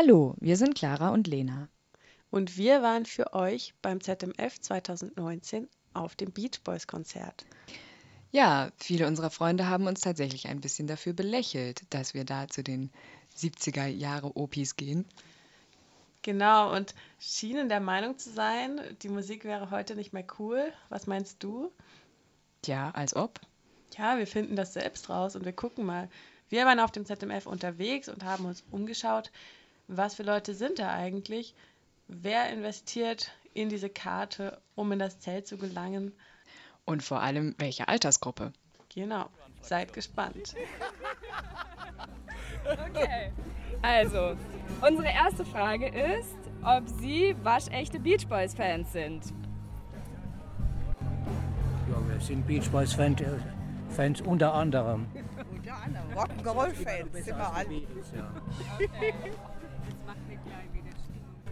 [0.00, 1.68] Hallo, wir sind Clara und Lena.
[2.30, 7.44] Und wir waren für euch beim ZMF 2019 auf dem Beach Boys Konzert.
[8.30, 12.62] Ja, viele unserer Freunde haben uns tatsächlich ein bisschen dafür belächelt, dass wir da zu
[12.62, 12.92] den
[13.36, 15.04] 70er Jahre Opis gehen.
[16.22, 20.72] Genau, und schienen der Meinung zu sein, die Musik wäre heute nicht mehr cool.
[20.90, 21.72] Was meinst du?
[22.62, 23.40] Tja, als ob.
[23.96, 26.08] Ja, wir finden das selbst raus und wir gucken mal.
[26.50, 29.32] Wir waren auf dem ZMF unterwegs und haben uns umgeschaut,
[29.88, 31.54] was für Leute sind da eigentlich,
[32.06, 36.12] wer investiert in diese Karte, um in das Zelt zu gelangen.
[36.84, 38.52] Und vor allem, welche Altersgruppe.
[38.94, 39.28] Genau,
[39.60, 40.54] seid gespannt.
[42.64, 43.32] Okay,
[43.82, 44.36] also,
[44.80, 49.24] unsere erste Frage ist, ob Sie waschechte Beach Boys Fans sind.
[51.90, 53.22] Ja, wir sind Beach Boys Fans,
[53.90, 55.06] Fans unter anderem.
[55.50, 57.82] Unter anderem Rock'n'Roll-Fans sind wir alle.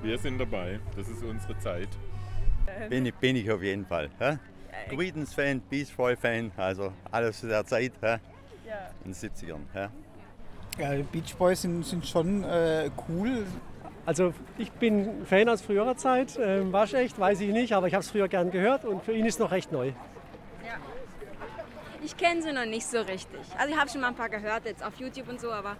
[0.06, 1.88] Wir sind dabei, das ist unsere Zeit.
[2.88, 4.08] Bin ich, bin ich auf jeden Fall.
[4.20, 4.38] Hä?
[4.88, 8.18] Creedence-Fan, Beach Boy-Fan, also alles zu der Zeit, hä?
[9.04, 9.62] in den 70ern.
[9.72, 9.88] Hä?
[10.78, 13.46] Ja, die Beach Boys sind, sind schon äh, cool.
[14.04, 18.04] Also ich bin Fan aus früherer Zeit, ähm, waschecht, weiß ich nicht, aber ich habe
[18.04, 19.90] es früher gern gehört und für ihn ist noch recht neu.
[22.04, 23.40] Ich kenne sie noch nicht so richtig.
[23.58, 25.76] Also ich habe schon mal ein paar gehört jetzt auf YouTube und so, aber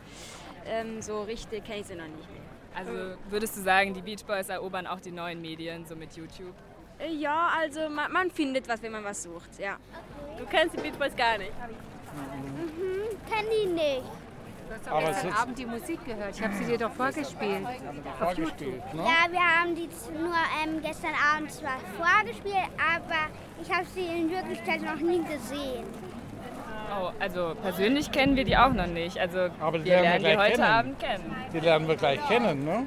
[0.66, 2.28] ähm, so richtig kenne ich sie noch nicht.
[2.76, 2.92] Also
[3.30, 6.54] würdest du sagen, die Beach Boys erobern auch die neuen Medien, so mit YouTube?
[6.98, 9.76] Äh, Ja, also man, man findet was, wenn man was sucht, ja.
[10.38, 11.52] Du kennst die Beach Boys gar nicht.
[11.52, 14.02] Mhm, kenn die nicht.
[14.68, 16.34] Du hast doch gestern Abend die Musik gehört.
[16.36, 17.64] Ich habe sie dir doch vorgespielt.
[18.20, 18.82] Auf YouTube.
[18.94, 19.88] Ja, wir haben die
[20.18, 23.28] nur ähm, gestern Abend zwar vorgespielt, aber
[23.62, 25.84] ich habe sie in Wirklichkeit noch nie gesehen.
[26.98, 29.18] Oh, also persönlich kennen wir die auch noch nicht.
[29.18, 30.72] Also Aber die wir lernen wir die gleich heute kennen.
[30.72, 31.36] Abend kennen.
[31.52, 32.86] Die lernen wir gleich kennen, ne?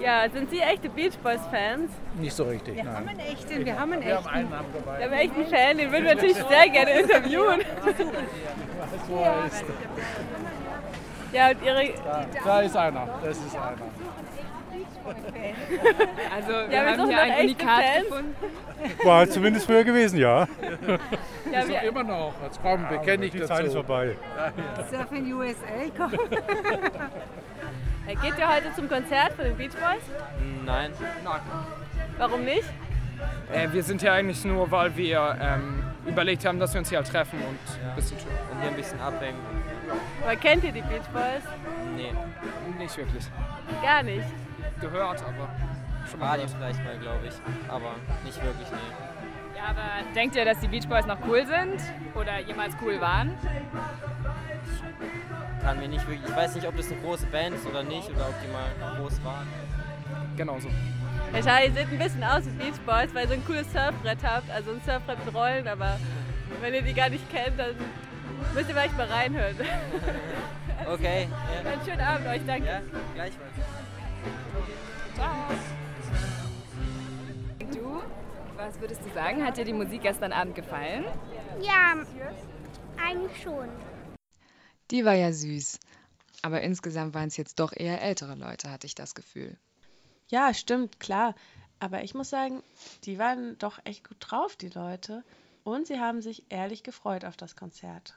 [0.00, 1.90] Ja, sind Sie echte Beach Boys Fans?
[2.14, 3.18] Nicht so richtig, Wir haben nein.
[3.18, 4.36] einen echten, wir haben einen Wir haben echten.
[4.38, 4.98] einen haben dabei.
[4.98, 7.60] Wir haben einen Fan, den würden wir natürlich sehr gerne interviewen.
[9.06, 9.64] So ist
[11.34, 11.92] Ja, und Ihre.
[12.02, 13.76] da, da ist einer, das ist einer.
[16.34, 18.06] Also, wir Ja, wir haben hier ein Unikat Fans.
[18.06, 18.34] gefunden.
[19.04, 20.46] War zumindest früher gewesen, ja.
[21.52, 22.32] Ja, wir, Immer noch.
[22.42, 23.54] Jetzt komm, bekenne ich Die dazu.
[23.54, 24.16] Zeit ist vorbei.
[24.90, 25.64] Surfing USA,
[25.96, 26.12] komm.
[28.06, 30.02] Hey, Geht ihr heute zum Konzert von den Beach Boys?
[30.64, 30.92] Nein.
[32.18, 32.64] Warum nicht?
[33.52, 36.98] Äh, wir sind hier eigentlich nur, weil wir ähm, überlegt haben, dass wir uns hier
[36.98, 39.38] halt treffen und ein bisschen Und hier ein bisschen abhängen.
[40.22, 41.42] Aber kennt ihr die Beach Boys?
[41.96, 42.12] Nee,
[42.78, 43.24] nicht wirklich
[43.82, 44.24] Gar nicht.
[44.80, 45.48] Gehört, aber
[46.10, 46.58] schon mal Radio gehört.
[46.58, 47.34] vielleicht mal, glaube ich.
[47.70, 49.56] Aber nicht wirklich, nee.
[49.56, 51.80] Ja, aber denkt ihr, dass die Beach Boys noch cool sind?
[52.14, 53.36] Oder jemals cool waren?
[55.62, 56.28] Kann mir nicht wirklich.
[56.28, 58.96] Ich weiß nicht, ob das eine große Band ist oder nicht oder ob die mal
[58.96, 59.46] groß waren.
[60.36, 60.68] Genau so.
[61.32, 63.70] Herr Schei, ihr seht ein bisschen aus wie Beach Boys, weil ihr so ein cooles
[63.72, 64.50] Surfbrett habt.
[64.50, 65.98] Also ein Surfbrett mit Rollen, aber
[66.60, 67.74] wenn ihr die gar nicht kennt, dann
[68.54, 69.56] müsst ihr vielleicht mal reinhören.
[70.90, 71.28] Okay.
[71.64, 71.70] Ja.
[71.70, 72.66] Einen schönen Abend euch, danke.
[72.66, 72.80] Ja,
[73.14, 73.52] gleichfalls.
[77.72, 78.02] Du,
[78.56, 79.44] was würdest du sagen?
[79.44, 81.04] Hat dir die Musik gestern Abend gefallen?
[81.62, 81.94] Ja,
[83.02, 83.68] eigentlich schon.
[84.90, 85.78] Die war ja süß.
[86.42, 89.58] Aber insgesamt waren es jetzt doch eher ältere Leute, hatte ich das Gefühl.
[90.28, 91.34] Ja, stimmt, klar.
[91.80, 92.62] Aber ich muss sagen,
[93.04, 95.24] die waren doch echt gut drauf, die Leute.
[95.64, 98.14] Und sie haben sich ehrlich gefreut auf das Konzert.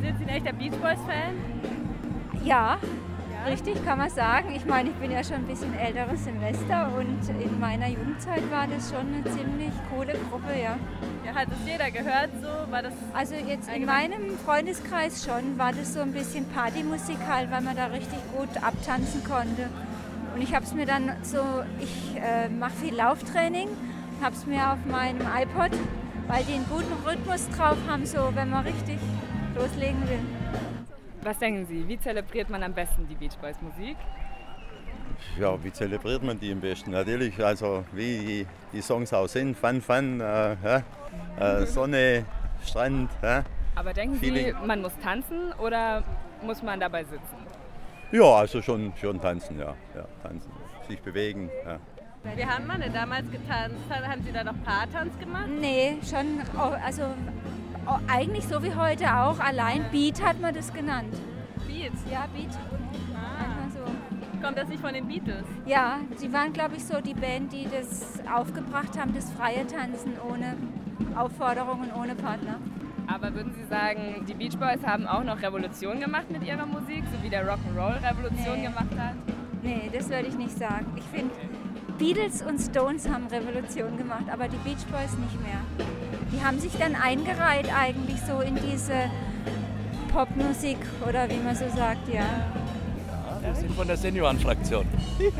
[0.00, 1.34] Sind Sie ein echter Beach Boys-Fan?
[2.44, 2.78] Ja,
[3.46, 4.52] richtig kann man sagen.
[4.54, 8.66] Ich meine, ich bin ja schon ein bisschen älteres Semester und in meiner Jugendzeit war
[8.66, 10.76] das schon eine ziemlich coole Gruppe, ja.
[11.24, 12.70] Ja, hat es jeder gehört so?
[12.70, 17.50] War das Also jetzt in meinem Freundeskreis schon war das so ein bisschen Partymusik halt,
[17.50, 19.68] weil man da richtig gut abtanzen konnte.
[20.34, 21.38] Und ich habe es mir dann so,
[21.80, 23.68] ich äh, mache viel Lauftraining,
[24.22, 25.70] habe es mir auf meinem iPod,
[26.26, 28.98] weil die einen guten Rhythmus drauf haben, so wenn man richtig
[29.54, 30.41] loslegen will.
[31.22, 33.96] Was denken Sie, wie zelebriert man am besten die Beach Boys Musik?
[35.38, 36.90] Ja, wie zelebriert man die am besten?
[36.90, 39.56] Natürlich, also wie die, die Songs auch sind.
[39.56, 40.54] Fun, Fun, äh,
[41.38, 42.24] äh, Sonne,
[42.64, 43.08] Strand.
[43.20, 43.42] Hä?
[43.76, 44.46] Aber denken Feeling.
[44.46, 46.02] Sie, man muss tanzen oder
[46.42, 47.36] muss man dabei sitzen?
[48.10, 49.76] Ja, also schon, schon tanzen, ja.
[49.94, 50.50] ja tanzen,
[50.88, 51.50] sich bewegen.
[51.64, 51.78] Ja.
[52.36, 53.76] Wie haben wir denn damals getanzt?
[53.90, 55.48] Haben Sie da noch Paartanz gemacht?
[55.48, 56.40] Nee, schon,
[56.84, 57.04] also
[58.08, 61.14] eigentlich so wie heute auch, allein Beat hat man das genannt.
[61.66, 61.92] Beat?
[62.10, 62.50] Ja, Beat.
[63.14, 63.68] Ah.
[63.72, 64.40] so.
[64.44, 65.44] Kommt das nicht von den Beatles?
[65.66, 70.14] Ja, sie waren, glaube ich, so die Band, die das aufgebracht haben, das freie Tanzen
[70.28, 70.56] ohne
[71.16, 72.56] Aufforderung und ohne Partner.
[73.06, 77.02] Aber würden Sie sagen, die Beach Boys haben auch noch Revolution gemacht mit ihrer Musik,
[77.12, 78.62] so wie der Rock'n'Roll Revolution Nee.
[78.62, 79.14] gemacht hat?
[79.62, 80.86] Nee, das würde ich nicht sagen.
[80.96, 81.34] Ich finde,
[81.98, 85.60] Beatles und Stones haben Revolution gemacht, aber die Beach Boys nicht mehr.
[86.32, 89.10] Die haben sich dann eingereiht eigentlich so in diese
[90.12, 92.24] Popmusik oder wie man so sagt, ja.
[93.40, 94.86] Wir sind von der Seniorenfraktion.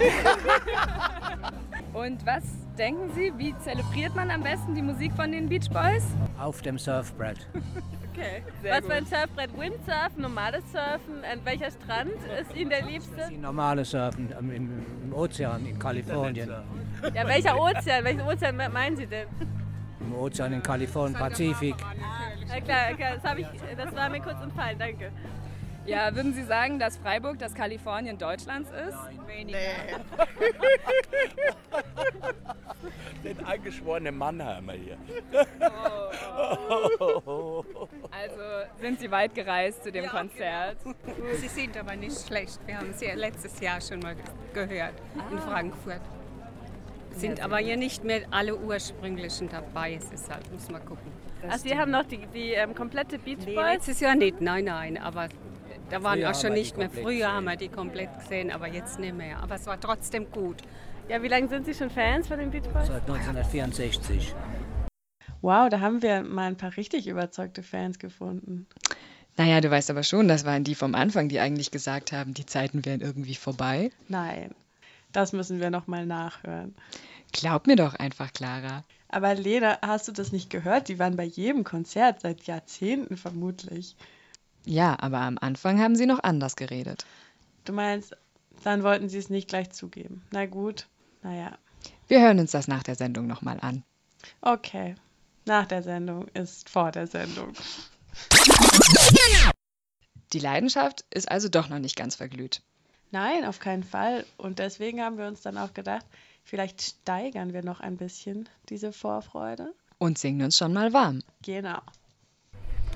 [1.93, 2.43] Und was
[2.79, 6.05] denken Sie, wie zelebriert man am besten die Musik von den Beach Boys?
[6.39, 7.47] Auf dem Surfbrett.
[8.15, 8.43] Okay.
[8.61, 8.91] Sehr Was gut.
[8.91, 9.59] für ein Surfbrett?
[9.59, 11.25] Windsurfen, normales Surfen?
[11.25, 13.27] An welcher Strand ist Ihnen der liebste?
[13.31, 16.51] Die normale Surfen im, im, Ozean in Kalifornien.
[17.15, 18.05] Ja, welcher Ozean?
[18.05, 19.27] Welchen Ozean me- meinen Sie denn?
[20.07, 21.75] Im Ozean in Kalifornien, Pazifik.
[22.49, 23.47] Ja, klar, klar das, ich,
[23.77, 25.13] das war mir kurz entfallen, danke.
[25.85, 28.97] Ja, würden Sie sagen, dass Freiburg das Kalifornien Deutschlands ist?
[29.27, 29.59] Weniger.
[33.25, 34.97] Den angeschworenen Mann haben wir hier.
[38.11, 38.43] Also
[38.81, 40.77] sind Sie weit gereist zu dem Konzert?
[41.41, 42.61] Sie sind aber nicht schlecht.
[42.67, 44.15] Wir haben sie ja letztes Jahr schon mal
[44.53, 44.95] gehört
[45.31, 46.01] in Frankfurt.
[47.15, 49.95] Sind aber hier nicht mehr alle ursprünglichen dabei.
[49.95, 51.11] Es ist halt, muss man gucken.
[51.49, 53.65] Ach, Sie haben noch die, die ähm, komplette Beach Nee, Boys?
[53.75, 55.29] letztes Jahr nicht, nein, nein, aber
[55.91, 56.89] da waren Früher auch schon wir nicht mehr.
[56.91, 57.27] Früher gesehen.
[57.27, 59.39] haben wir die komplett gesehen, aber jetzt nicht mehr.
[59.41, 60.57] Aber es war trotzdem gut.
[61.09, 62.87] Ja, wie lange sind Sie schon Fans von den Beach Boys?
[62.87, 64.35] Seit 1964.
[65.41, 68.67] Wow, da haben wir mal ein paar richtig überzeugte Fans gefunden.
[69.37, 72.47] Naja, du weißt aber schon, das waren die vom Anfang, die eigentlich gesagt haben, die
[72.47, 73.91] Zeiten wären irgendwie vorbei.
[74.09, 74.55] Nein,
[75.13, 76.75] das müssen wir nochmal nachhören.
[77.33, 78.85] Glaub mir doch einfach, Clara.
[79.09, 80.89] Aber Lena, hast du das nicht gehört?
[80.89, 83.97] Die waren bei jedem Konzert seit Jahrzehnten vermutlich.
[84.65, 87.05] Ja, aber am Anfang haben sie noch anders geredet.
[87.65, 88.17] Du meinst,
[88.65, 90.23] dann wollten sie es nicht gleich zugeben.
[90.31, 90.87] Na gut,
[91.23, 91.57] naja.
[92.09, 93.83] Wir hören uns das nach der Sendung nochmal an.
[94.41, 94.95] Okay.
[95.45, 97.53] Nach der Sendung ist vor der Sendung.
[100.33, 102.63] Die Leidenschaft ist also doch noch nicht ganz verglüht.
[103.13, 104.25] Nein, auf keinen Fall.
[104.39, 106.07] Und deswegen haben wir uns dann auch gedacht,
[106.43, 109.75] vielleicht steigern wir noch ein bisschen diese Vorfreude.
[109.99, 111.23] Und singen uns schon mal warm.
[111.43, 111.79] Genau.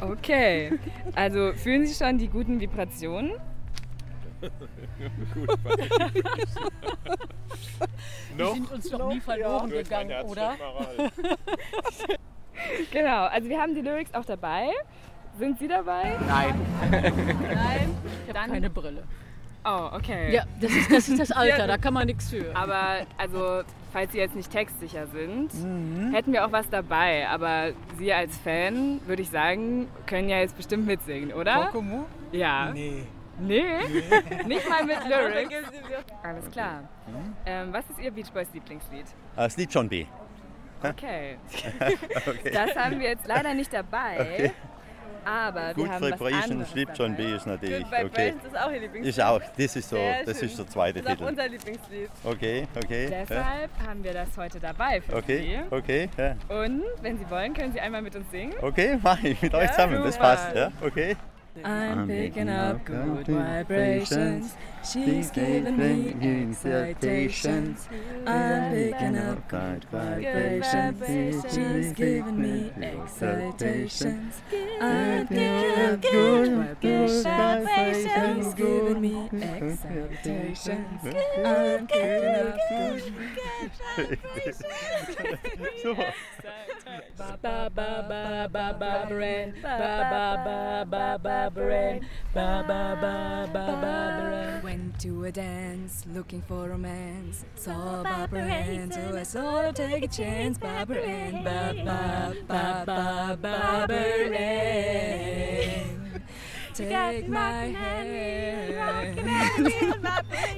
[0.00, 0.78] Okay,
[1.14, 3.32] also fühlen Sie schon die guten Vibrationen?
[8.36, 8.54] Noch?
[8.54, 10.56] sind uns noch nie verloren mein gegangen, oder?
[12.90, 14.68] Genau, also wir haben die Lyrics auch dabei.
[15.38, 16.18] Sind Sie dabei?
[16.26, 16.54] Nein.
[16.90, 17.94] Nein?
[18.26, 19.04] Ich habe keine Brille.
[19.68, 20.32] Oh, okay.
[20.32, 22.54] Ja, das ist das, ist das Alter, Ja, da kann man nichts für.
[22.54, 26.12] Aber also, falls Sie jetzt nicht textsicher sind, Mhm.
[26.12, 27.26] hätten wir auch was dabei.
[27.28, 31.66] Aber Sie als Fan, würde ich sagen, können ja jetzt bestimmt mitsingen, oder?
[31.66, 32.06] Kokomo?
[32.32, 32.70] Ja.
[32.72, 33.02] Nee.
[33.40, 33.62] Nee?
[33.88, 34.44] Nee.
[34.46, 35.54] nicht mal mit Lyrics?
[36.22, 36.84] Alles klar.
[37.44, 39.04] Ähm, was ist Ihr Beach Boys Lieblingslied?
[39.34, 40.06] Das Lied John B.
[40.82, 41.36] Okay.
[42.26, 42.50] Okay.
[42.52, 44.20] Das haben wir jetzt leider nicht dabei.
[44.20, 44.52] Okay.
[45.26, 47.82] Aber Good wir haben was Vibration, Sleep John B ist natürlich.
[47.82, 48.04] Good Okay.
[48.04, 49.06] Vibrations ist auch Ihr Lieblingslied.
[49.18, 50.48] Ist auch, das ist so, Sehr das schön.
[50.48, 51.28] ist der zweite Das ist auch Titel.
[51.30, 52.10] unser Lieblingslied.
[52.24, 53.04] Okay, okay.
[53.04, 53.10] ja.
[53.28, 55.74] Deshalb haben wir das heute dabei für Okay, Sie.
[55.74, 56.36] okay, ja.
[56.56, 58.54] Und wenn Sie wollen, können Sie einmal mit uns singen.
[58.62, 61.16] Okay, mach ich mit euch Ja, zusammen, das passt, ja, okay.
[61.64, 64.54] I'm picking up good vibrations.
[64.92, 67.88] She's giving me excitations.
[68.24, 71.44] I'm picking up good vibrations.
[71.52, 74.34] She's giving me excitations.
[74.80, 76.70] I'm picking up good
[77.24, 78.44] vibrations.
[78.44, 81.00] She's giving me excitations.
[81.44, 83.02] I'm picking up good
[85.82, 86.14] Super.
[87.16, 89.54] Ba ba ba ba ba ba brain.
[89.62, 89.76] Ba
[90.12, 92.06] ba ba ba ba brain.
[92.32, 93.96] Ba ba ba ba ba
[94.62, 94.75] brain.
[94.76, 97.46] Went to a dance looking for romance.
[97.54, 100.58] Saw Barbara Ann, so I saw her take a chance.
[100.58, 106.22] Barbara Ann, ba ba ba ba Barbara Ann.
[106.74, 109.16] Take my hand.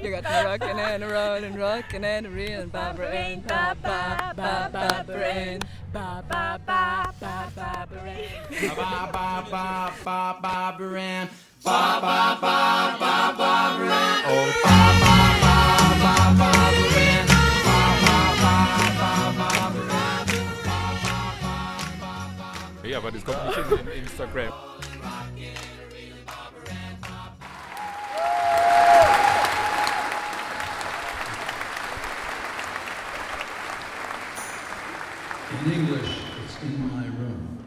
[0.03, 5.27] You got me rocking and rolling, rocking and reeling, Barbara Ann, ba ba ba Barbara
[5.27, 5.61] Ann,
[5.93, 8.75] ba ba ba ba Barbara Ann.
[8.75, 11.29] Ba ba ba ba Barbara Ann.
[11.61, 14.23] Ba ba ba ba Barbara Ann.
[14.31, 15.89] Oh, ba ba ba ba.
[15.99, 16.15] Ba
[17.65, 20.27] ba ba ba Barbara Ann.
[22.89, 24.53] Ja, aber das kommt nicht in, in Instagram.
[35.51, 36.11] In English,
[36.41, 37.59] it's in my room.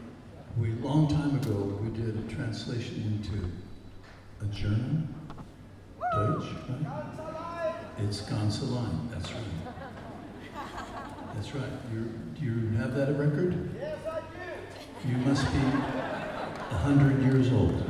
[0.57, 3.62] We long time ago we did a translation into
[4.53, 5.07] German,
[5.99, 7.75] Deutsch, right?
[7.97, 9.09] It's ganz allein.
[9.11, 9.41] That's right.
[11.35, 11.71] That's right.
[11.91, 12.03] You
[12.39, 13.69] do you have that record?
[13.79, 15.09] Yes, I do.
[15.09, 17.83] You must be a hundred years old.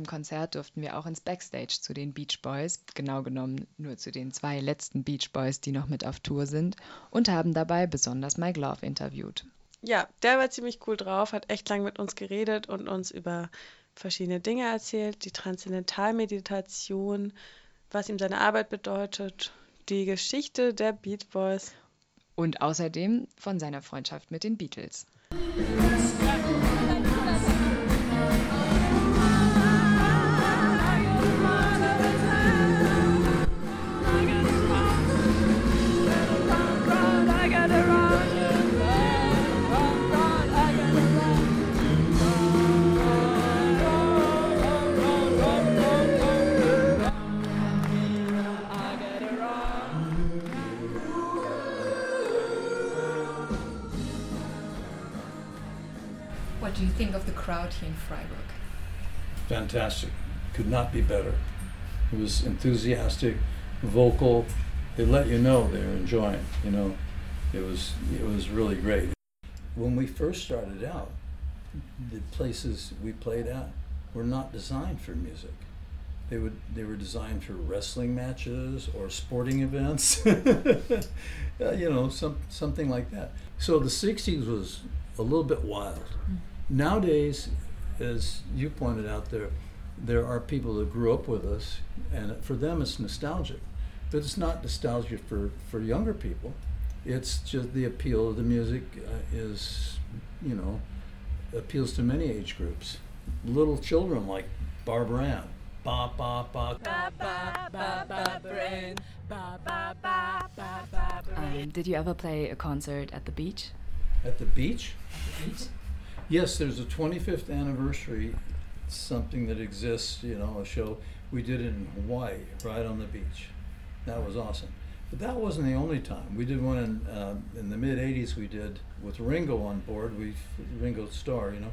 [0.00, 4.10] Dem Konzert durften wir auch ins Backstage zu den Beach Boys, genau genommen nur zu
[4.10, 6.76] den zwei letzten Beach Boys, die noch mit auf Tour sind,
[7.10, 9.44] und haben dabei besonders Mike Love interviewt.
[9.82, 13.50] Ja, der war ziemlich cool drauf, hat echt lang mit uns geredet und uns über
[13.94, 17.32] verschiedene Dinge erzählt, die Transzendentalmeditation,
[17.90, 19.52] was ihm seine Arbeit bedeutet,
[19.88, 21.72] die Geschichte der Beach Boys.
[22.34, 25.06] Und außerdem von seiner Freundschaft mit den Beatles.
[57.00, 58.50] Think of the crowd here in Freiburg?
[59.48, 60.10] Fantastic.
[60.52, 61.32] Could not be better.
[62.12, 63.36] It was enthusiastic,
[63.82, 64.44] vocal.
[64.96, 66.44] They let you know they were enjoying.
[66.62, 66.94] You know,
[67.54, 69.08] it was it was really great.
[69.76, 71.10] When we first started out,
[72.12, 73.70] the places we played at
[74.12, 75.54] were not designed for music.
[76.28, 80.22] They would they were designed for wrestling matches or sporting events.
[81.62, 83.32] Uh, you know, some something like that.
[83.58, 84.80] So the '60s was
[85.18, 86.00] a little bit wild.
[86.72, 87.48] Nowadays,
[87.98, 89.50] as you pointed out there,
[89.98, 91.80] there are people that grew up with us,
[92.14, 93.58] and for them it's nostalgic.
[94.12, 96.54] But it's not nostalgia for, for younger people.
[97.04, 99.98] It's just the appeal of the music uh, is,
[100.40, 100.80] you know,
[101.56, 102.98] appeals to many age groups.
[103.44, 104.44] Little children like
[104.84, 105.48] Barbara Ann.
[105.82, 106.76] Ba ba ba.
[111.36, 113.70] Um, did you ever play a concert at the beach?
[114.24, 114.92] At the beach?
[116.30, 118.36] Yes, there's a 25th anniversary,
[118.86, 120.98] something that exists, you know, a show.
[121.32, 123.48] We did in Hawaii, right on the beach.
[124.06, 124.68] That was awesome.
[125.10, 126.36] But that wasn't the only time.
[126.36, 130.16] We did one in, um, in the mid 80s, we did with Ringo on board,
[130.16, 130.34] we
[130.80, 131.72] Ringo Starr, you know.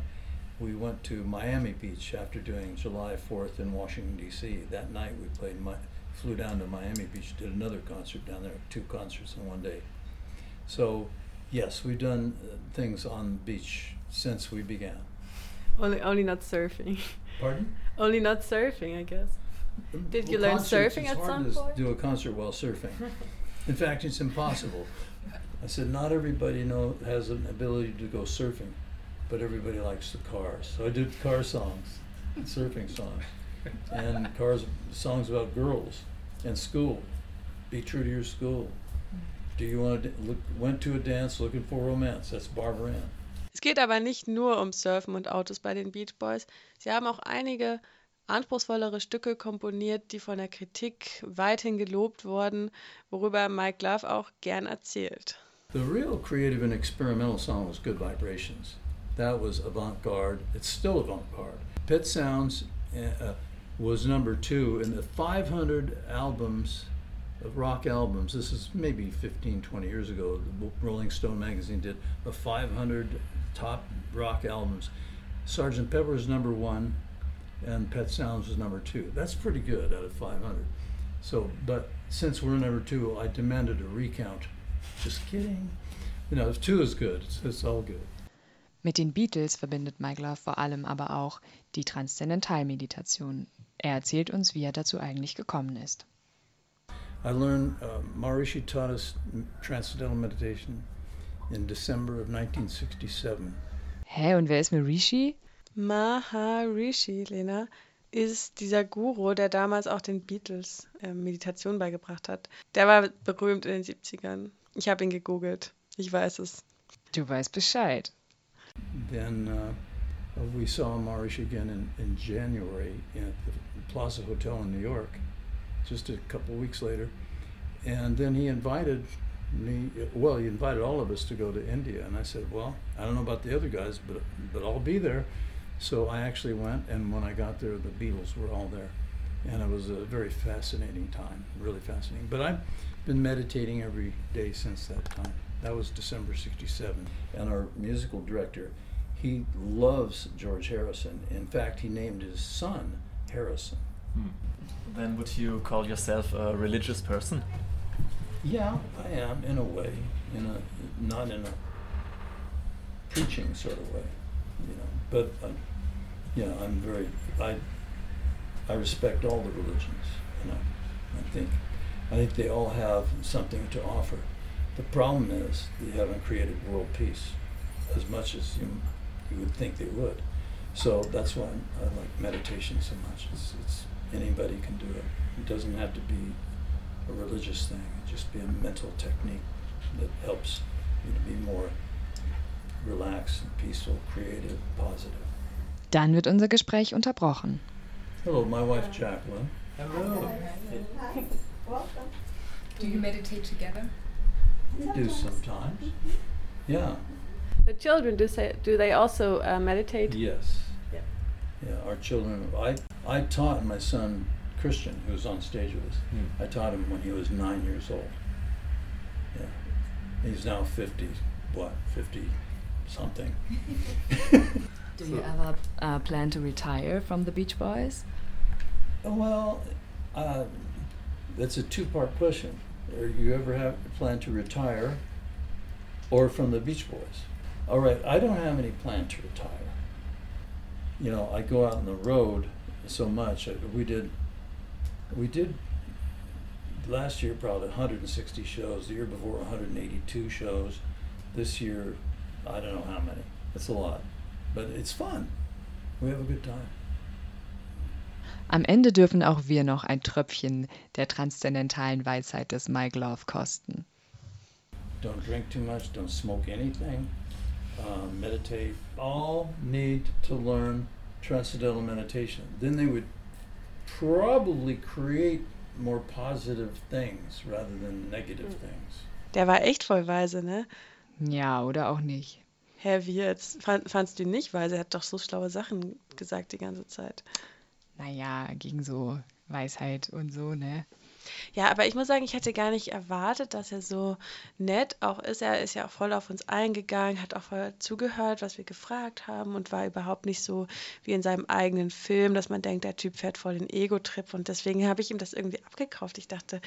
[0.60, 4.64] We went to Miami Beach after doing July 4th in Washington, D.C.
[4.72, 5.74] That night we played, Mi-
[6.14, 9.82] flew down to Miami Beach, did another concert down there, two concerts in one day.
[10.66, 11.10] So,
[11.52, 15.00] yes, we've done uh, things on beach since we began.
[15.80, 16.98] Only, only not surfing.
[17.40, 17.76] Pardon?
[17.98, 19.28] Only not surfing, I guess.
[19.96, 21.76] Mm, did you learn surfing at some point?
[21.76, 22.92] Do a concert while surfing.
[23.68, 24.88] In fact, it's impossible.
[25.64, 28.72] I said, not everybody know has an ability to go surfing,
[29.30, 30.74] but everybody likes the cars.
[30.78, 32.00] So I did car songs,
[32.42, 33.24] surfing songs,
[33.92, 36.02] and cars songs about girls
[36.46, 37.02] and school.
[37.70, 38.70] Be true to your school.
[39.58, 40.38] Do you want to look?
[40.58, 42.30] Went to a dance looking for romance.
[42.30, 43.10] That's Barbara Ann.
[43.58, 46.46] Es geht aber nicht nur um Surfen und Autos bei den Beach Boys.
[46.78, 47.80] Sie haben auch einige
[48.28, 52.70] anspruchsvollere Stücke komponiert, die von der Kritik weithin gelobt wurden,
[53.10, 55.40] worüber Mike Love auch gern erzählt.
[55.74, 58.76] The real creative and experimental song was Good Vibrations.
[59.16, 60.38] That was avant garde.
[60.54, 61.58] It's still avant garde.
[61.88, 63.34] Pet Sounds uh,
[63.80, 66.86] was number two in the 500 albums
[67.44, 68.34] of rock albums.
[68.34, 70.40] This is maybe 15, 20 years ago.
[70.60, 73.20] The Rolling Stone magazine did a 500
[73.58, 73.84] top
[74.14, 74.90] rock albums.
[75.48, 75.90] Sgt.
[75.90, 76.94] Pepper was number one,
[77.66, 79.12] and Pet Sounds was number two.
[79.16, 80.66] That's pretty good out of 500.
[81.22, 84.44] So, but since we're number two, I demanded a recount.
[85.04, 85.70] Just kidding.
[86.30, 88.02] You know, if two is good, it's, it's all good.
[88.84, 91.42] Mit den Beatles verbindet Love vor allem aber auch
[91.76, 93.48] die Transzendentalmeditation.
[93.80, 96.06] Er erzählt uns, wie er dazu eigentlich gekommen ist.
[97.26, 99.16] I learned, uh, Maharishi taught us
[99.62, 100.84] transcendental meditation
[101.52, 103.54] in December of 1967.
[104.06, 105.36] Hä, und wer ist Rishi?
[105.76, 107.68] Maharishi, Lena,
[108.12, 112.50] ist dieser Guru, der damals auch den Beatles äh, Meditation beigebracht hat.
[112.74, 114.50] Der war berühmt in den 70ern.
[114.76, 115.74] Ich habe ihn gegoogelt.
[115.98, 116.64] Ich weiß es.
[117.14, 118.12] Du weißt Bescheid.
[119.12, 124.80] Then uh, we saw Maharishi again in, in January at the Plaza Hotel in New
[124.80, 125.10] York,
[125.88, 127.10] just a couple of weeks later.
[127.86, 129.06] And then he invited
[129.54, 132.06] me, well, he invited all of us to go to India.
[132.06, 134.22] And I said, well, I don't know about the other guys, but,
[134.54, 135.26] but I'll be there.
[135.80, 138.90] So I actually went, and when I got there, the Beatles were all there.
[139.50, 142.28] And it was a very fascinating time, really fascinating.
[142.30, 142.60] But I've
[143.06, 145.34] been meditating every day since that time.
[145.62, 147.08] That was December 67.
[147.34, 148.72] And our musical director,
[149.16, 151.20] he loves George Harrison.
[151.32, 153.02] In fact, he named his son
[153.32, 153.78] Harrison.
[154.14, 154.28] Hmm.
[154.96, 157.44] Then would you call yourself a religious person?
[158.44, 159.94] Yeah, I am in a way,
[160.36, 160.58] in a
[161.02, 161.54] not in a
[163.10, 164.04] preaching sort of way,
[164.68, 164.84] you know.
[165.10, 165.52] But uh,
[166.36, 167.10] yeah, I'm very.
[167.42, 167.56] I
[168.70, 170.06] I respect all the religions.
[170.44, 170.58] You know,
[171.18, 171.50] I think
[172.12, 174.18] I think they all have something to offer.
[174.76, 177.32] The problem is they haven't created world peace
[177.96, 178.68] as much as you
[179.32, 180.22] you would think they would.
[180.74, 181.48] So that's why
[181.80, 183.28] I like meditation so much.
[183.34, 185.04] It's, it's anybody can do it.
[185.40, 186.34] It doesn't have to be
[187.10, 187.82] a religious thing.
[188.06, 189.46] It just be a mental technique
[190.00, 190.62] that helps
[191.06, 191.70] you to be more
[192.86, 195.26] relaxed and peaceful, creative, positive.
[195.92, 197.60] Dann wird unser Gespräch unterbrochen.
[198.24, 199.50] Hello, my wife Jacqueline.
[199.78, 200.30] Hello.
[201.00, 201.24] Hi.
[201.68, 202.10] Welcome.
[202.80, 203.90] Do you meditate together?
[204.78, 205.92] We do sometimes.
[206.68, 206.96] Yeah.
[207.66, 210.14] The children do say do they also uh, meditate?
[210.14, 210.64] Yes.
[210.94, 211.00] Yeah.
[211.66, 212.52] Yeah, our children.
[212.58, 212.76] I
[213.08, 214.26] I taught my son
[214.60, 215.98] Christian, who was on stage with us.
[216.10, 216.44] Hmm.
[216.44, 218.10] I taught him when he was nine years old.
[219.40, 219.46] Yeah,
[220.30, 221.10] he's now fifty.
[221.54, 221.72] What?
[221.94, 222.26] Fifty
[222.88, 223.36] something.
[224.98, 228.04] Do you ever uh, plan to retire from the Beach Boys?
[229.04, 229.62] Well,
[230.16, 230.46] uh,
[231.38, 232.60] that's a two-part question.
[232.98, 234.98] Are you ever have plan to retire,
[236.10, 237.26] or from the Beach Boys?
[237.68, 239.52] All right, I don't have any plan to retire.
[241.00, 242.48] You know, I go out on the road
[242.88, 243.48] so much.
[243.74, 244.10] We did,
[245.16, 245.54] we did
[246.88, 248.88] last year probably 160 shows.
[248.88, 250.80] The year before 182 shows.
[251.36, 251.96] This year,
[252.46, 253.22] I don't know how many.
[253.54, 254.02] It's a lot,
[254.56, 255.30] but it's fun.
[256.02, 256.70] We have a good time.
[258.50, 263.86] Am Ende dürfen auch wir noch ein Tröpfchen der transzendentalen Weisheit des Mike Love kosten.
[265.02, 267.08] don't drink too much, don't smoke anything,
[267.80, 268.76] uh, meditate.
[268.98, 270.88] All need to learn
[271.22, 272.46] transcendental meditation.
[272.60, 273.06] Then they would
[274.00, 275.42] probably create
[275.78, 279.06] more positive things rather than negative things.
[279.34, 280.66] Der war echt voll weise, ne?
[281.20, 282.42] Ja, oder auch nicht.
[282.78, 283.64] Hä, wie jetzt?
[283.64, 284.76] Fand, fandst du ihn nicht weise?
[284.76, 287.24] Er hat doch so schlaue Sachen gesagt die ganze Zeit.
[287.98, 290.86] Naja, gegen so Weisheit und so, ne?
[291.54, 294.18] Ja, aber ich muss sagen, ich hätte gar nicht erwartet, dass er so
[294.58, 295.42] nett auch ist.
[295.42, 299.28] Er ist ja auch voll auf uns eingegangen, hat auch voll zugehört, was wir gefragt
[299.28, 300.68] haben und war überhaupt nicht so
[301.04, 304.34] wie in seinem eigenen Film, dass man denkt, der Typ fährt voll den Ego-Trip.
[304.34, 306.18] Und deswegen habe ich ihm das irgendwie abgekauft.
[306.18, 306.62] Ich dachte,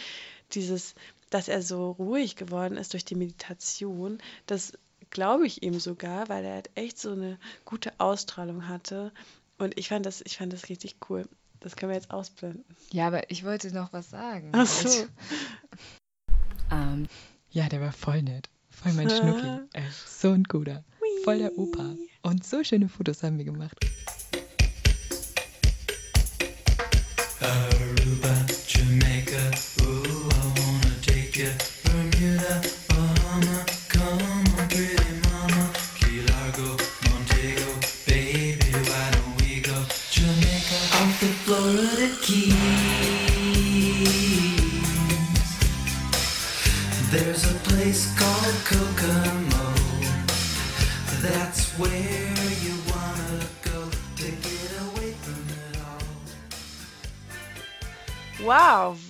[0.53, 0.95] dieses,
[1.31, 4.73] dass er so ruhig geworden ist durch die Meditation, das
[5.11, 9.13] glaube ich ihm sogar, weil er halt echt so eine gute Ausstrahlung hatte.
[9.59, 11.29] Und ich fand das, ich fand das richtig cool.
[11.61, 12.65] Das können wir jetzt ausblenden.
[12.91, 14.51] Ja, aber ich wollte noch was sagen.
[14.53, 14.89] Ach so.
[14.89, 15.07] Also,
[16.71, 17.07] ähm,
[17.51, 18.49] ja, der war voll nett.
[18.71, 19.61] Voll mein Schnucki.
[19.75, 20.85] Ey, so ein guter.
[21.25, 21.95] Voll der Opa.
[22.23, 23.77] Und so schöne Fotos haben wir gemacht.
[27.41, 27.90] Aruba,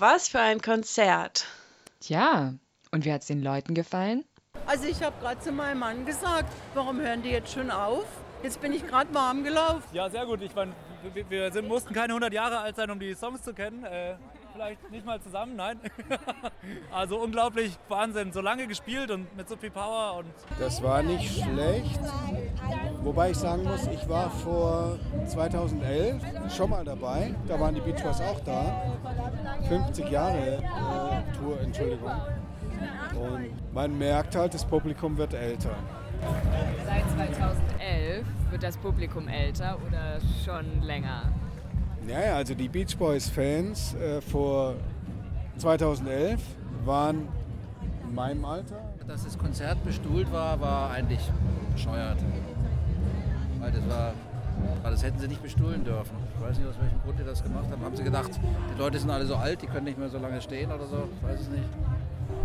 [0.00, 1.46] was für ein Konzert.
[2.00, 2.54] Tja,
[2.90, 4.24] und wie hat es den Leuten gefallen?
[4.66, 8.06] Also ich habe gerade zu meinem Mann gesagt, warum hören die jetzt schon auf?
[8.42, 9.84] Jetzt bin ich gerade warm gelaufen.
[9.92, 10.40] Ja, sehr gut.
[10.40, 10.72] Ich meine,
[11.12, 13.84] wir, wir sind, mussten keine 100 Jahre alt sein, um die Songs zu kennen.
[13.84, 14.16] Äh,
[14.60, 15.80] vielleicht nicht mal zusammen, nein.
[16.92, 18.30] also unglaublich Wahnsinn.
[18.32, 20.18] So lange gespielt und mit so viel Power.
[20.18, 20.26] Und
[20.58, 22.00] Das war nicht schlecht.
[23.02, 26.22] Wobei ich sagen muss, ich war vor 2011
[26.54, 27.34] schon mal dabei.
[27.48, 28.82] Da waren die Beach Boys auch da.
[29.66, 32.12] 50 Jahre äh, Tour, Entschuldigung.
[33.18, 35.74] Und man merkt halt, das Publikum wird älter.
[36.84, 41.32] Seit 2011 wird das Publikum älter oder schon länger?
[42.08, 44.74] Ja, ja, also die Beach Boys Fans äh, vor
[45.58, 46.40] 2011
[46.84, 47.28] waren
[48.04, 48.80] in meinem Alter.
[49.06, 51.20] Dass das Konzert bestuhlt war, war eigentlich
[51.72, 52.18] bescheuert.
[53.58, 54.14] Weil das war,
[54.82, 56.16] weil das hätten sie nicht bestuhlen dürfen.
[56.36, 57.82] Ich weiß nicht, aus welchem Grund die das gemacht haben.
[57.82, 58.30] Haben sie gedacht,
[58.74, 61.08] die Leute sind alle so alt, die können nicht mehr so lange stehen oder so?
[61.16, 61.68] Ich weiß es nicht.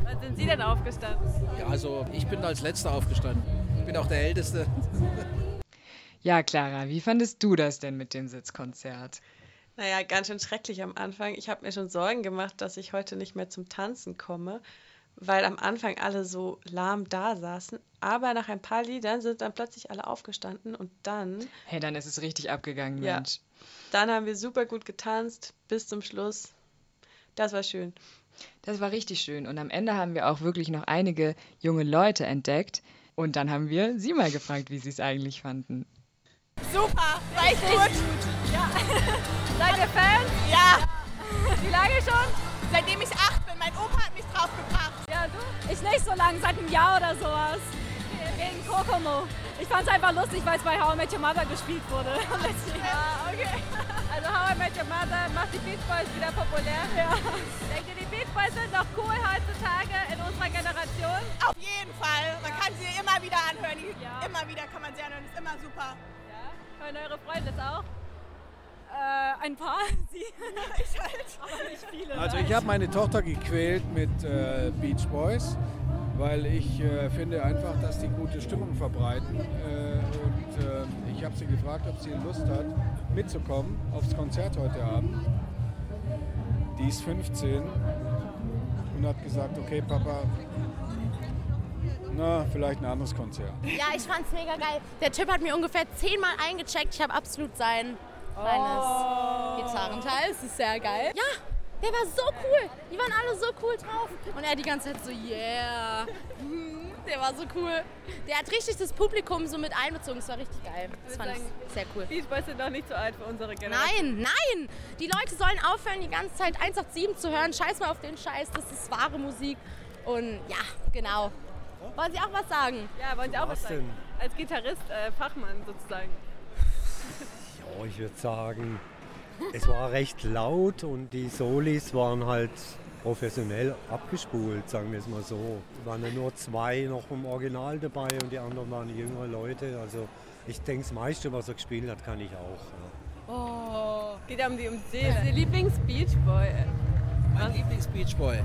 [0.04, 1.28] Wann sind Sie denn aufgestanden?
[1.60, 3.42] Ja, also ich bin als Letzter aufgestanden.
[3.80, 4.66] Ich bin auch der Älteste.
[6.22, 9.22] Ja, Clara, wie fandest du das denn mit dem Sitzkonzert?
[9.78, 11.36] Naja, ganz schön schrecklich am Anfang.
[11.36, 14.62] Ich habe mir schon Sorgen gemacht, dass ich heute nicht mehr zum Tanzen komme,
[15.18, 17.80] weil am Anfang alle so lahm da saßen.
[18.00, 22.06] Aber nach ein paar Liedern sind dann plötzlich alle aufgestanden und dann, Hey, dann ist
[22.06, 23.16] es richtig abgegangen, Ja.
[23.16, 23.40] Mensch.
[23.92, 26.54] dann haben wir super gut getanzt bis zum Schluss.
[27.36, 27.94] Das war schön.
[28.62, 29.46] Das war richtig schön.
[29.48, 32.82] Und am Ende haben wir auch wirklich noch einige junge Leute entdeckt.
[33.16, 35.86] Und dann haben wir sie mal gefragt, wie sie es eigentlich fanden.
[36.72, 37.92] Super, war echt gut.
[38.54, 38.70] Ja.
[39.60, 40.30] Seid ihr Fans?
[40.50, 40.80] Ja.
[41.62, 42.28] Wie lange schon?
[42.72, 43.58] Seitdem ich acht bin.
[43.60, 44.94] Mein Opa hat mich draufgebracht.
[45.10, 45.40] Ja, du?
[45.72, 47.60] Ich nicht so lange, seit einem Jahr oder sowas.
[48.38, 49.28] Wegen Kokomo.
[49.60, 52.12] Ich fand's einfach lustig, weil es bei How I Met Your Mother gespielt wurde.
[52.20, 53.56] Ja, okay.
[54.16, 56.84] Also How I Met Your Mother macht die Beach Boys wieder populär.
[56.96, 57.12] Ja.
[57.72, 61.22] Denkt ihr, die Beach Boys sind noch cool heutzutage in unserer Generation?
[61.48, 62.36] Auf jeden Fall.
[62.44, 63.80] Man kann sie immer wieder anhören.
[63.80, 65.24] Die- Immer wieder kann man sie anhören.
[65.24, 65.96] Ist immer super.
[66.80, 67.84] Hören eure Freunde das auch?
[68.96, 69.80] Äh, ein paar.
[70.12, 70.20] Sie.
[70.20, 71.40] ich halt.
[71.42, 72.18] Aber nicht viele.
[72.18, 75.58] Also ich habe meine Tochter gequält mit äh, Beach Boys,
[76.18, 79.40] weil ich äh, finde einfach, dass die gute Stimmung verbreiten.
[79.40, 82.66] Äh, und äh, ich habe sie gefragt, ob sie Lust hat,
[83.14, 85.16] mitzukommen aufs Konzert heute Abend.
[86.80, 87.64] Die ist 15
[88.98, 90.24] und hat gesagt, okay Papa,
[92.16, 93.52] na, vielleicht ein anderes Konzert.
[93.64, 94.82] Ja, ich fand's mega geil.
[95.02, 96.94] Der Typ hat mir ungefähr zehnmal eingecheckt.
[96.96, 97.98] Ich habe absolut sein
[98.36, 100.30] kleines Gitarrenteil.
[100.30, 101.12] Das ist sehr geil.
[101.16, 101.24] Ja,
[101.82, 102.70] der war so cool.
[102.92, 104.10] Die waren alle so cool drauf.
[104.36, 106.06] Und er die ganze Zeit so, yeah.
[106.42, 107.84] Mhm, Der war so cool.
[108.28, 110.20] Der hat richtig das Publikum so mit einbezogen.
[110.20, 110.90] Das war richtig geil.
[111.06, 112.06] Das fand ich sehr cool.
[112.06, 114.18] Beach Boys sind noch nicht so alt für unsere Generation.
[114.18, 114.70] Nein, nein!
[115.00, 117.54] Die Leute sollen aufhören, die ganze Zeit 187 zu hören.
[117.54, 119.58] Scheiß mal auf den Scheiß, das ist wahre Musik.
[120.06, 120.58] Und ja,
[120.92, 121.32] genau.
[121.96, 122.90] Wollen Sie auch was sagen?
[123.00, 123.90] Ja, wollen Sie auch was, Was sagen?
[124.20, 126.10] Als Gitarrist, äh, Fachmann sozusagen.
[127.80, 128.80] Ja, ich würde sagen,
[129.54, 132.52] es war recht laut und die Solis waren halt
[133.04, 135.62] professionell abgespult, sagen wir es mal so.
[135.80, 139.80] Es waren ja nur zwei noch vom Original dabei und die anderen waren jüngere Leute.
[139.80, 140.08] Also
[140.48, 143.30] ich denke, das meiste, was er gespielt hat, kann ich auch.
[143.30, 143.34] Ja.
[143.34, 145.16] Oh, geht ja um die um die Seele.
[145.26, 146.48] Ihr Lieblings-Beach Boy.
[147.34, 148.40] Mein Lieblings-Beach Boy.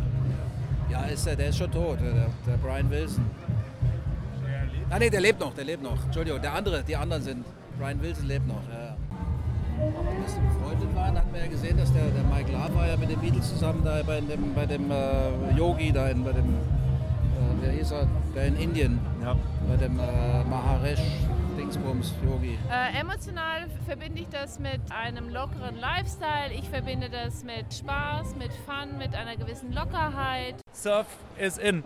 [0.91, 3.25] Ja, ist, der, der ist schon tot, der, der Brian Wilson.
[4.91, 6.05] Ah nee, der lebt noch, der lebt noch.
[6.05, 7.45] Entschuldigung, der andere, die anderen sind.
[7.79, 8.87] Brian Wilson lebt noch, ja.
[8.87, 8.97] ja.
[10.23, 12.97] Als wir befreundet waren, hatten wir ja gesehen, dass der, der Mike Love war ja
[12.97, 16.45] mit den Beatles zusammen da bei dem, bei dem äh, Yogi, da in, bei dem,
[16.45, 18.99] äh, wer hieß er, der in Indien,
[19.69, 21.01] bei dem äh, Maharesh
[21.57, 22.59] Dingsbums Yogi.
[22.71, 26.53] Äh, emotional verbinde ich das mit einem lockeren Lifestyle.
[26.55, 30.57] Ich verbinde das mit Spaß, mit Fun, mit einer gewissen Lockerheit.
[30.81, 31.85] Surf is in.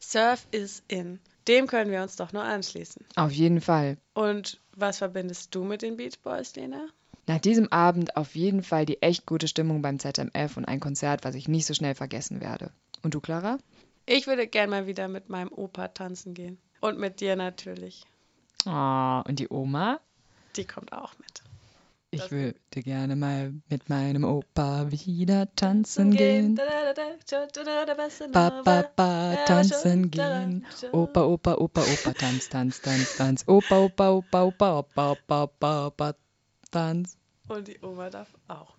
[0.00, 1.20] Surf is in.
[1.46, 3.06] Dem können wir uns doch nur anschließen.
[3.14, 3.98] Auf jeden Fall.
[4.14, 6.88] Und was verbindest du mit den Beach Boys, Lena?
[7.28, 11.24] Nach diesem Abend auf jeden Fall die echt gute Stimmung beim ZMF und ein Konzert,
[11.24, 12.72] was ich nicht so schnell vergessen werde.
[13.04, 13.58] Und du, Clara?
[14.06, 16.58] Ich würde gern mal wieder mit meinem Opa tanzen gehen.
[16.80, 18.02] Und mit dir natürlich.
[18.66, 20.00] Oh, und die Oma?
[20.56, 21.44] Die kommt auch mit.
[22.14, 26.56] Ich würde gerne mal mit meinem Opa wieder tanzen gehen.
[28.32, 30.66] Ba, ba, tanzen gehen.
[30.92, 33.44] Opa, Opa, Opa, Opa, tanz, tanz, tanz, tanz.
[33.46, 36.14] Opa, Opa, Opa, Opa, Opa, Opa, Opa, Opa,
[36.70, 37.16] tanz.
[37.48, 38.76] Und die Oma darf auch